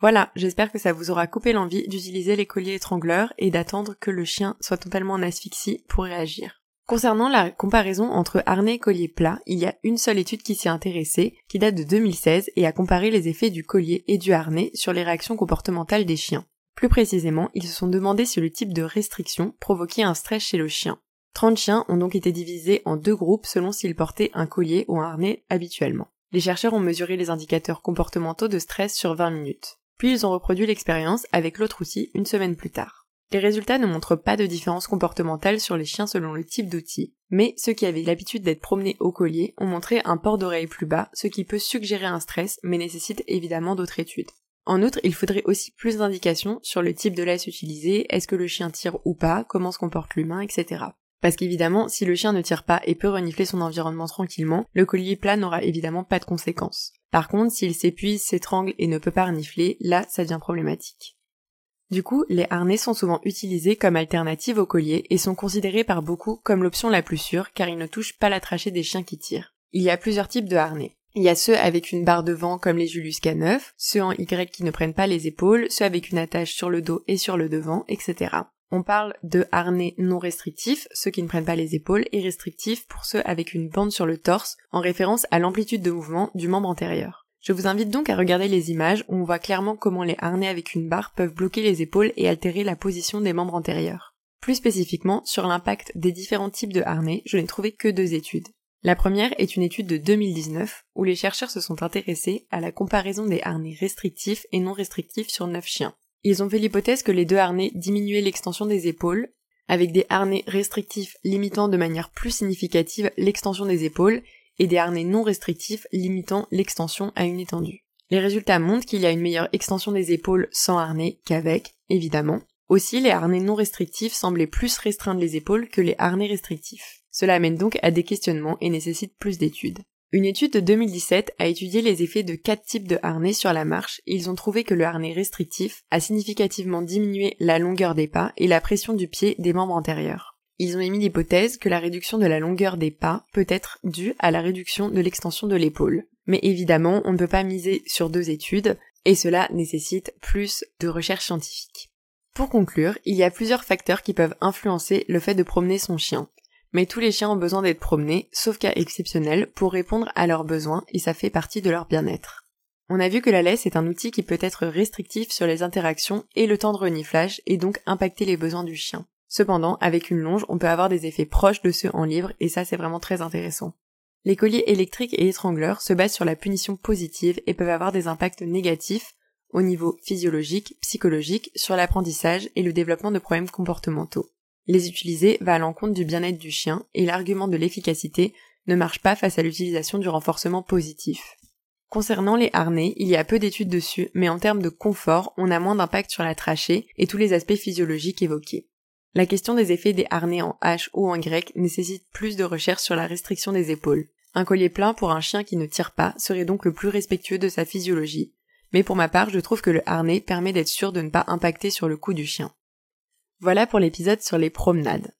Voilà, 0.00 0.30
j'espère 0.34 0.72
que 0.72 0.78
ça 0.78 0.94
vous 0.94 1.10
aura 1.10 1.26
coupé 1.26 1.52
l'envie 1.52 1.86
d'utiliser 1.86 2.34
les 2.34 2.46
colliers 2.46 2.74
étrangleurs 2.74 3.34
et 3.36 3.50
d'attendre 3.50 3.94
que 4.00 4.10
le 4.10 4.24
chien 4.24 4.56
soit 4.60 4.78
totalement 4.78 5.14
en 5.14 5.22
asphyxie 5.22 5.84
pour 5.88 6.04
réagir. 6.04 6.59
Concernant 6.90 7.28
la 7.28 7.52
comparaison 7.52 8.10
entre 8.10 8.42
harnais 8.46 8.74
et 8.74 8.78
collier 8.80 9.06
plat, 9.06 9.38
il 9.46 9.60
y 9.60 9.64
a 9.64 9.76
une 9.84 9.96
seule 9.96 10.18
étude 10.18 10.42
qui 10.42 10.56
s'y 10.56 10.66
est 10.66 10.72
intéressée, 10.72 11.36
qui 11.46 11.60
date 11.60 11.76
de 11.76 11.84
2016 11.84 12.50
et 12.56 12.66
a 12.66 12.72
comparé 12.72 13.12
les 13.12 13.28
effets 13.28 13.50
du 13.50 13.62
collier 13.62 14.02
et 14.08 14.18
du 14.18 14.32
harnais 14.32 14.72
sur 14.74 14.92
les 14.92 15.04
réactions 15.04 15.36
comportementales 15.36 16.04
des 16.04 16.16
chiens. 16.16 16.46
Plus 16.74 16.88
précisément, 16.88 17.48
ils 17.54 17.68
se 17.68 17.72
sont 17.72 17.86
demandé 17.86 18.24
si 18.24 18.40
le 18.40 18.50
type 18.50 18.72
de 18.72 18.82
restriction 18.82 19.54
provoquait 19.60 20.02
un 20.02 20.14
stress 20.14 20.42
chez 20.42 20.56
le 20.56 20.66
chien. 20.66 20.98
30 21.34 21.56
chiens 21.58 21.84
ont 21.86 21.96
donc 21.96 22.16
été 22.16 22.32
divisés 22.32 22.82
en 22.84 22.96
deux 22.96 23.14
groupes 23.14 23.46
selon 23.46 23.70
s'ils 23.70 23.94
portaient 23.94 24.32
un 24.34 24.48
collier 24.48 24.84
ou 24.88 24.98
un 24.98 25.04
harnais 25.04 25.44
habituellement. 25.48 26.08
Les 26.32 26.40
chercheurs 26.40 26.74
ont 26.74 26.80
mesuré 26.80 27.16
les 27.16 27.30
indicateurs 27.30 27.82
comportementaux 27.82 28.48
de 28.48 28.58
stress 28.58 28.96
sur 28.96 29.14
20 29.14 29.30
minutes. 29.30 29.78
Puis 29.96 30.10
ils 30.10 30.26
ont 30.26 30.32
reproduit 30.32 30.66
l'expérience 30.66 31.24
avec 31.30 31.58
l'autre 31.58 31.82
outil 31.82 32.10
une 32.14 32.26
semaine 32.26 32.56
plus 32.56 32.70
tard. 32.70 32.99
Les 33.32 33.38
résultats 33.38 33.78
ne 33.78 33.86
montrent 33.86 34.16
pas 34.16 34.36
de 34.36 34.46
différence 34.46 34.88
comportementale 34.88 35.60
sur 35.60 35.76
les 35.76 35.84
chiens 35.84 36.08
selon 36.08 36.32
le 36.32 36.44
type 36.44 36.68
d'outil, 36.68 37.14
mais 37.30 37.54
ceux 37.56 37.72
qui 37.72 37.86
avaient 37.86 38.02
l'habitude 38.02 38.42
d'être 38.42 38.60
promenés 38.60 38.96
au 38.98 39.12
collier 39.12 39.54
ont 39.58 39.66
montré 39.66 40.00
un 40.04 40.16
port 40.16 40.36
d'oreille 40.36 40.66
plus 40.66 40.86
bas, 40.86 41.10
ce 41.14 41.28
qui 41.28 41.44
peut 41.44 41.60
suggérer 41.60 42.06
un 42.06 42.18
stress, 42.18 42.58
mais 42.64 42.76
nécessite 42.76 43.22
évidemment 43.28 43.76
d'autres 43.76 44.00
études. 44.00 44.30
En 44.66 44.82
outre, 44.82 44.98
il 45.04 45.14
faudrait 45.14 45.44
aussi 45.44 45.72
plus 45.72 45.98
d'indications 45.98 46.58
sur 46.62 46.82
le 46.82 46.92
type 46.92 47.14
de 47.14 47.22
laisse 47.22 47.46
utilisé, 47.46 48.06
est-ce 48.12 48.26
que 48.26 48.36
le 48.36 48.48
chien 48.48 48.70
tire 48.70 48.98
ou 49.04 49.14
pas, 49.14 49.44
comment 49.44 49.72
se 49.72 49.78
comporte 49.78 50.14
l'humain, 50.16 50.40
etc. 50.40 50.86
Parce 51.20 51.36
qu'évidemment, 51.36 51.88
si 51.88 52.04
le 52.04 52.14
chien 52.14 52.32
ne 52.32 52.42
tire 52.42 52.64
pas 52.64 52.80
et 52.84 52.94
peut 52.94 53.08
renifler 53.08 53.44
son 53.44 53.60
environnement 53.60 54.06
tranquillement, 54.06 54.66
le 54.72 54.86
collier 54.86 55.16
plat 55.16 55.36
n'aura 55.36 55.62
évidemment 55.62 56.04
pas 56.04 56.18
de 56.18 56.24
conséquences. 56.24 56.92
Par 57.10 57.28
contre, 57.28 57.52
s'il 57.52 57.74
s'épuise, 57.74 58.22
s'étrangle 58.22 58.74
et 58.78 58.86
ne 58.86 58.98
peut 58.98 59.10
pas 59.10 59.26
renifler, 59.26 59.76
là, 59.80 60.04
ça 60.08 60.24
devient 60.24 60.38
problématique. 60.40 61.16
Du 61.90 62.04
coup, 62.04 62.24
les 62.28 62.46
harnais 62.50 62.76
sont 62.76 62.94
souvent 62.94 63.20
utilisés 63.24 63.74
comme 63.74 63.96
alternative 63.96 64.58
au 64.58 64.66
collier 64.66 65.04
et 65.10 65.18
sont 65.18 65.34
considérés 65.34 65.82
par 65.82 66.02
beaucoup 66.02 66.36
comme 66.44 66.62
l'option 66.62 66.88
la 66.88 67.02
plus 67.02 67.18
sûre 67.18 67.52
car 67.52 67.68
ils 67.68 67.78
ne 67.78 67.86
touchent 67.86 68.18
pas 68.18 68.28
la 68.28 68.40
trachée 68.40 68.70
des 68.70 68.84
chiens 68.84 69.02
qui 69.02 69.18
tirent. 69.18 69.54
Il 69.72 69.82
y 69.82 69.90
a 69.90 69.96
plusieurs 69.96 70.28
types 70.28 70.48
de 70.48 70.56
harnais. 70.56 70.96
Il 71.16 71.24
y 71.24 71.28
a 71.28 71.34
ceux 71.34 71.56
avec 71.56 71.90
une 71.90 72.04
barre 72.04 72.22
devant 72.22 72.58
comme 72.58 72.76
les 72.76 72.86
Julius 72.86 73.20
K9, 73.20 73.60
ceux 73.76 74.02
en 74.02 74.12
Y 74.12 74.50
qui 74.52 74.62
ne 74.62 74.70
prennent 74.70 74.94
pas 74.94 75.08
les 75.08 75.26
épaules, 75.26 75.66
ceux 75.68 75.84
avec 75.84 76.10
une 76.10 76.18
attache 76.18 76.54
sur 76.54 76.70
le 76.70 76.82
dos 76.82 77.02
et 77.08 77.16
sur 77.16 77.36
le 77.36 77.48
devant, 77.48 77.84
etc. 77.88 78.36
On 78.70 78.84
parle 78.84 79.14
de 79.24 79.46
harnais 79.50 79.94
non 79.98 80.20
restrictifs, 80.20 80.86
ceux 80.92 81.10
qui 81.10 81.24
ne 81.24 81.28
prennent 81.28 81.44
pas 81.44 81.56
les 81.56 81.74
épaules, 81.74 82.04
et 82.12 82.20
restrictifs 82.20 82.86
pour 82.86 83.04
ceux 83.04 83.22
avec 83.28 83.52
une 83.52 83.68
bande 83.68 83.90
sur 83.90 84.06
le 84.06 84.18
torse, 84.18 84.56
en 84.70 84.78
référence 84.78 85.26
à 85.32 85.40
l'amplitude 85.40 85.82
de 85.82 85.90
mouvement 85.90 86.30
du 86.36 86.46
membre 86.46 86.68
antérieur. 86.68 87.19
Je 87.40 87.52
vous 87.52 87.66
invite 87.66 87.88
donc 87.88 88.10
à 88.10 88.16
regarder 88.16 88.48
les 88.48 88.70
images 88.70 89.04
où 89.08 89.16
on 89.16 89.24
voit 89.24 89.38
clairement 89.38 89.74
comment 89.74 90.04
les 90.04 90.16
harnais 90.18 90.48
avec 90.48 90.74
une 90.74 90.88
barre 90.88 91.12
peuvent 91.16 91.34
bloquer 91.34 91.62
les 91.62 91.80
épaules 91.80 92.12
et 92.16 92.28
altérer 92.28 92.64
la 92.64 92.76
position 92.76 93.20
des 93.22 93.32
membres 93.32 93.54
antérieurs. 93.54 94.14
Plus 94.40 94.56
spécifiquement, 94.56 95.22
sur 95.24 95.46
l'impact 95.46 95.92
des 95.94 96.12
différents 96.12 96.50
types 96.50 96.72
de 96.72 96.82
harnais, 96.82 97.22
je 97.24 97.38
n'ai 97.38 97.46
trouvé 97.46 97.72
que 97.72 97.88
deux 97.88 98.12
études. 98.12 98.48
La 98.82 98.94
première 98.94 99.32
est 99.38 99.56
une 99.56 99.62
étude 99.62 99.86
de 99.86 99.96
2019 99.96 100.84
où 100.94 101.04
les 101.04 101.16
chercheurs 101.16 101.50
se 101.50 101.60
sont 101.60 101.82
intéressés 101.82 102.46
à 102.50 102.60
la 102.60 102.72
comparaison 102.72 103.26
des 103.26 103.40
harnais 103.42 103.76
restrictifs 103.78 104.46
et 104.52 104.60
non 104.60 104.72
restrictifs 104.72 105.28
sur 105.28 105.46
9 105.46 105.66
chiens. 105.66 105.94
Ils 106.24 106.42
ont 106.42 106.48
fait 106.48 106.58
l'hypothèse 106.58 107.02
que 107.02 107.12
les 107.12 107.24
deux 107.24 107.36
harnais 107.36 107.70
diminuaient 107.74 108.20
l'extension 108.20 108.66
des 108.66 108.86
épaules, 108.86 109.28
avec 109.68 109.92
des 109.92 110.04
harnais 110.08 110.44
restrictifs 110.46 111.16
limitant 111.24 111.68
de 111.68 111.76
manière 111.76 112.10
plus 112.10 112.30
significative 112.30 113.10
l'extension 113.16 113.66
des 113.66 113.84
épaules 113.84 114.22
et 114.60 114.68
des 114.68 114.76
harnais 114.76 115.04
non 115.04 115.22
restrictifs 115.22 115.86
limitant 115.90 116.46
l'extension 116.52 117.12
à 117.16 117.24
une 117.24 117.40
étendue. 117.40 117.82
Les 118.10 118.20
résultats 118.20 118.58
montrent 118.58 118.86
qu'il 118.86 119.00
y 119.00 119.06
a 119.06 119.10
une 119.10 119.20
meilleure 119.20 119.48
extension 119.52 119.90
des 119.90 120.12
épaules 120.12 120.48
sans 120.52 120.78
harnais 120.78 121.18
qu'avec, 121.24 121.74
évidemment. 121.88 122.40
Aussi, 122.68 123.00
les 123.00 123.10
harnais 123.10 123.40
non 123.40 123.54
restrictifs 123.54 124.12
semblaient 124.12 124.46
plus 124.46 124.76
restreindre 124.78 125.20
les 125.20 125.34
épaules 125.34 125.68
que 125.68 125.80
les 125.80 125.94
harnais 125.98 126.26
restrictifs. 126.26 127.00
Cela 127.10 127.34
amène 127.34 127.56
donc 127.56 127.78
à 127.82 127.90
des 127.90 128.04
questionnements 128.04 128.58
et 128.60 128.68
nécessite 128.68 129.16
plus 129.18 129.38
d'études. 129.38 129.78
Une 130.12 130.24
étude 130.24 130.52
de 130.52 130.60
2017 130.60 131.34
a 131.38 131.46
étudié 131.46 131.82
les 131.82 132.02
effets 132.02 132.24
de 132.24 132.34
quatre 132.34 132.64
types 132.64 132.88
de 132.88 132.98
harnais 133.02 133.32
sur 133.32 133.52
la 133.52 133.64
marche 133.64 134.02
et 134.06 134.14
ils 134.14 134.28
ont 134.28 134.34
trouvé 134.34 134.64
que 134.64 134.74
le 134.74 134.84
harnais 134.84 135.12
restrictif 135.12 135.84
a 135.90 136.00
significativement 136.00 136.82
diminué 136.82 137.36
la 137.38 137.58
longueur 137.58 137.94
des 137.94 138.08
pas 138.08 138.32
et 138.36 138.48
la 138.48 138.60
pression 138.60 138.92
du 138.92 139.08
pied 139.08 139.36
des 139.38 139.52
membres 139.52 139.74
antérieurs. 139.74 140.29
Ils 140.62 140.76
ont 140.76 140.80
émis 140.80 140.98
l'hypothèse 140.98 141.56
que 141.56 141.70
la 141.70 141.78
réduction 141.78 142.18
de 142.18 142.26
la 142.26 142.38
longueur 142.38 142.76
des 142.76 142.90
pas 142.90 143.24
peut 143.32 143.46
être 143.48 143.78
due 143.82 144.14
à 144.18 144.30
la 144.30 144.42
réduction 144.42 144.90
de 144.90 145.00
l'extension 145.00 145.46
de 145.46 145.56
l'épaule. 145.56 146.04
Mais 146.26 146.38
évidemment, 146.42 147.00
on 147.06 147.12
ne 147.12 147.16
peut 147.16 147.26
pas 147.26 147.44
miser 147.44 147.82
sur 147.86 148.10
deux 148.10 148.28
études 148.28 148.76
et 149.06 149.14
cela 149.14 149.48
nécessite 149.54 150.12
plus 150.20 150.62
de 150.78 150.88
recherche 150.88 151.24
scientifique. 151.24 151.88
Pour 152.34 152.50
conclure, 152.50 152.98
il 153.06 153.16
y 153.16 153.22
a 153.22 153.30
plusieurs 153.30 153.64
facteurs 153.64 154.02
qui 154.02 154.12
peuvent 154.12 154.34
influencer 154.42 155.06
le 155.08 155.18
fait 155.18 155.34
de 155.34 155.42
promener 155.42 155.78
son 155.78 155.96
chien. 155.96 156.28
Mais 156.74 156.84
tous 156.84 157.00
les 157.00 157.10
chiens 157.10 157.30
ont 157.30 157.36
besoin 157.36 157.62
d'être 157.62 157.80
promenés, 157.80 158.28
sauf 158.30 158.58
cas 158.58 158.74
exceptionnel, 158.76 159.46
pour 159.46 159.72
répondre 159.72 160.12
à 160.14 160.26
leurs 160.26 160.44
besoins 160.44 160.84
et 160.92 160.98
ça 160.98 161.14
fait 161.14 161.30
partie 161.30 161.62
de 161.62 161.70
leur 161.70 161.86
bien-être. 161.86 162.44
On 162.90 163.00
a 163.00 163.08
vu 163.08 163.22
que 163.22 163.30
la 163.30 163.40
laisse 163.40 163.64
est 163.64 163.76
un 163.76 163.86
outil 163.86 164.10
qui 164.10 164.22
peut 164.22 164.36
être 164.42 164.66
restrictif 164.66 165.30
sur 165.30 165.46
les 165.46 165.62
interactions 165.62 166.26
et 166.36 166.46
le 166.46 166.58
temps 166.58 166.74
de 166.74 166.78
reniflage 166.78 167.40
et 167.46 167.56
donc 167.56 167.80
impacter 167.86 168.26
les 168.26 168.36
besoins 168.36 168.64
du 168.64 168.76
chien. 168.76 169.06
Cependant, 169.32 169.76
avec 169.80 170.10
une 170.10 170.18
longe, 170.18 170.44
on 170.48 170.58
peut 170.58 170.68
avoir 170.68 170.88
des 170.88 171.06
effets 171.06 171.24
proches 171.24 171.62
de 171.62 171.70
ceux 171.70 171.88
en 171.94 172.02
livre 172.02 172.32
et 172.40 172.48
ça 172.48 172.64
c'est 172.64 172.76
vraiment 172.76 172.98
très 172.98 173.22
intéressant. 173.22 173.74
Les 174.24 174.34
colliers 174.34 174.64
électriques 174.66 175.14
et 175.14 175.28
étrangleurs 175.28 175.80
se 175.80 175.92
basent 175.92 176.12
sur 176.12 176.24
la 176.24 176.34
punition 176.34 176.76
positive 176.76 177.40
et 177.46 177.54
peuvent 177.54 177.68
avoir 177.68 177.92
des 177.92 178.08
impacts 178.08 178.42
négatifs 178.42 179.14
au 179.50 179.62
niveau 179.62 179.96
physiologique, 180.04 180.76
psychologique, 180.80 181.52
sur 181.54 181.76
l'apprentissage 181.76 182.50
et 182.56 182.62
le 182.64 182.72
développement 182.72 183.12
de 183.12 183.20
problèmes 183.20 183.48
comportementaux. 183.48 184.28
Les 184.66 184.88
utiliser 184.88 185.38
va 185.40 185.54
à 185.54 185.58
l'encontre 185.58 185.94
du 185.94 186.04
bien-être 186.04 186.38
du 186.38 186.50
chien 186.50 186.84
et 186.94 187.06
l'argument 187.06 187.46
de 187.46 187.56
l'efficacité 187.56 188.34
ne 188.66 188.74
marche 188.74 189.00
pas 189.00 189.14
face 189.14 189.38
à 189.38 189.42
l'utilisation 189.42 189.98
du 189.98 190.08
renforcement 190.08 190.62
positif. 190.62 191.36
Concernant 191.88 192.36
les 192.36 192.50
harnais, 192.52 192.94
il 192.96 193.06
y 193.06 193.16
a 193.16 193.24
peu 193.24 193.38
d'études 193.38 193.68
dessus, 193.68 194.10
mais 194.12 194.28
en 194.28 194.40
termes 194.40 194.62
de 194.62 194.68
confort, 194.68 195.34
on 195.36 195.52
a 195.52 195.60
moins 195.60 195.76
d'impact 195.76 196.10
sur 196.10 196.24
la 196.24 196.34
trachée 196.34 196.88
et 196.96 197.06
tous 197.06 197.16
les 197.16 197.32
aspects 197.32 197.54
physiologiques 197.54 198.22
évoqués. 198.22 198.66
La 199.14 199.26
question 199.26 199.54
des 199.54 199.72
effets 199.72 199.92
des 199.92 200.06
harnais 200.10 200.42
en 200.42 200.56
H 200.62 200.88
ou 200.92 201.10
en 201.10 201.18
grec 201.18 201.52
nécessite 201.56 202.04
plus 202.12 202.36
de 202.36 202.44
recherche 202.44 202.82
sur 202.82 202.94
la 202.94 203.08
restriction 203.08 203.50
des 203.50 203.72
épaules. 203.72 204.06
Un 204.34 204.44
collier 204.44 204.68
plein 204.68 204.94
pour 204.94 205.10
un 205.10 205.20
chien 205.20 205.42
qui 205.42 205.56
ne 205.56 205.66
tire 205.66 205.90
pas 205.90 206.14
serait 206.16 206.44
donc 206.44 206.64
le 206.64 206.72
plus 206.72 206.88
respectueux 206.88 207.38
de 207.38 207.48
sa 207.48 207.64
physiologie, 207.64 208.32
mais 208.72 208.84
pour 208.84 208.94
ma 208.94 209.08
part 209.08 209.30
je 209.30 209.40
trouve 209.40 209.62
que 209.62 209.70
le 209.70 209.82
harnais 209.88 210.20
permet 210.20 210.52
d'être 210.52 210.68
sûr 210.68 210.92
de 210.92 211.00
ne 211.00 211.10
pas 211.10 211.24
impacter 211.26 211.70
sur 211.70 211.88
le 211.88 211.96
cou 211.96 212.14
du 212.14 212.24
chien. 212.24 212.52
Voilà 213.40 213.66
pour 213.66 213.80
l'épisode 213.80 214.22
sur 214.22 214.38
les 214.38 214.50
promenades. 214.50 215.12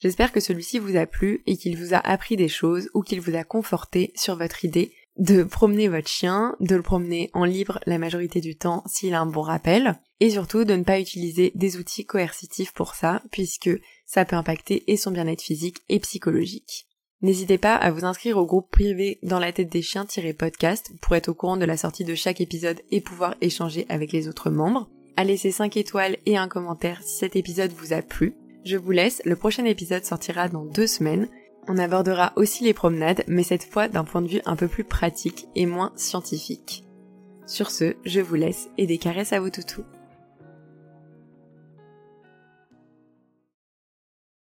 J'espère 0.00 0.32
que 0.32 0.40
celui-ci 0.40 0.80
vous 0.80 0.96
a 0.96 1.06
plu 1.06 1.42
et 1.46 1.56
qu'il 1.56 1.76
vous 1.76 1.94
a 1.94 1.98
appris 1.98 2.36
des 2.36 2.48
choses 2.48 2.90
ou 2.94 3.02
qu'il 3.02 3.20
vous 3.20 3.36
a 3.36 3.44
conforté 3.44 4.12
sur 4.16 4.36
votre 4.36 4.64
idée 4.64 4.92
de 5.18 5.42
promener 5.44 5.88
votre 5.88 6.08
chien, 6.08 6.56
de 6.60 6.76
le 6.76 6.82
promener 6.82 7.30
en 7.32 7.44
libre 7.44 7.80
la 7.86 7.98
majorité 7.98 8.40
du 8.40 8.56
temps 8.56 8.82
s'il 8.86 9.14
a 9.14 9.20
un 9.20 9.26
bon 9.26 9.42
rappel, 9.42 9.98
et 10.20 10.30
surtout 10.30 10.64
de 10.64 10.74
ne 10.74 10.84
pas 10.84 11.00
utiliser 11.00 11.52
des 11.54 11.76
outils 11.76 12.04
coercitifs 12.04 12.72
pour 12.72 12.94
ça, 12.94 13.22
puisque 13.30 13.70
ça 14.04 14.24
peut 14.24 14.36
impacter 14.36 14.90
et 14.90 14.96
son 14.96 15.10
bien-être 15.10 15.42
physique 15.42 15.78
et 15.88 16.00
psychologique. 16.00 16.86
N'hésitez 17.22 17.56
pas 17.56 17.74
à 17.74 17.90
vous 17.90 18.04
inscrire 18.04 18.36
au 18.36 18.44
groupe 18.44 18.70
privé 18.70 19.18
dans 19.22 19.38
la 19.38 19.52
tête 19.52 19.70
des 19.70 19.82
chiens-podcast 19.82 20.92
pour 21.00 21.16
être 21.16 21.28
au 21.28 21.34
courant 21.34 21.56
de 21.56 21.64
la 21.64 21.78
sortie 21.78 22.04
de 22.04 22.14
chaque 22.14 22.42
épisode 22.42 22.80
et 22.90 23.00
pouvoir 23.00 23.34
échanger 23.40 23.86
avec 23.88 24.12
les 24.12 24.28
autres 24.28 24.50
membres. 24.50 24.90
À 25.16 25.24
laisser 25.24 25.50
5 25.50 25.78
étoiles 25.78 26.18
et 26.26 26.36
un 26.36 26.48
commentaire 26.48 27.02
si 27.02 27.16
cet 27.16 27.34
épisode 27.36 27.72
vous 27.72 27.94
a 27.94 28.02
plu. 28.02 28.34
Je 28.66 28.76
vous 28.76 28.90
laisse, 28.90 29.22
le 29.24 29.36
prochain 29.36 29.64
épisode 29.64 30.04
sortira 30.04 30.48
dans 30.48 30.66
deux 30.66 30.86
semaines. 30.86 31.28
On 31.68 31.78
abordera 31.78 32.32
aussi 32.36 32.62
les 32.64 32.74
promenades, 32.74 33.24
mais 33.26 33.42
cette 33.42 33.64
fois 33.64 33.88
d'un 33.88 34.04
point 34.04 34.22
de 34.22 34.28
vue 34.28 34.42
un 34.46 34.56
peu 34.56 34.68
plus 34.68 34.84
pratique 34.84 35.48
et 35.54 35.66
moins 35.66 35.92
scientifique. 35.96 36.84
Sur 37.46 37.70
ce, 37.70 37.96
je 38.04 38.20
vous 38.20 38.34
laisse 38.34 38.68
et 38.78 38.86
des 38.86 38.98
caresses 38.98 39.32
à 39.32 39.40
vos 39.40 39.50
toutous. 39.50 39.84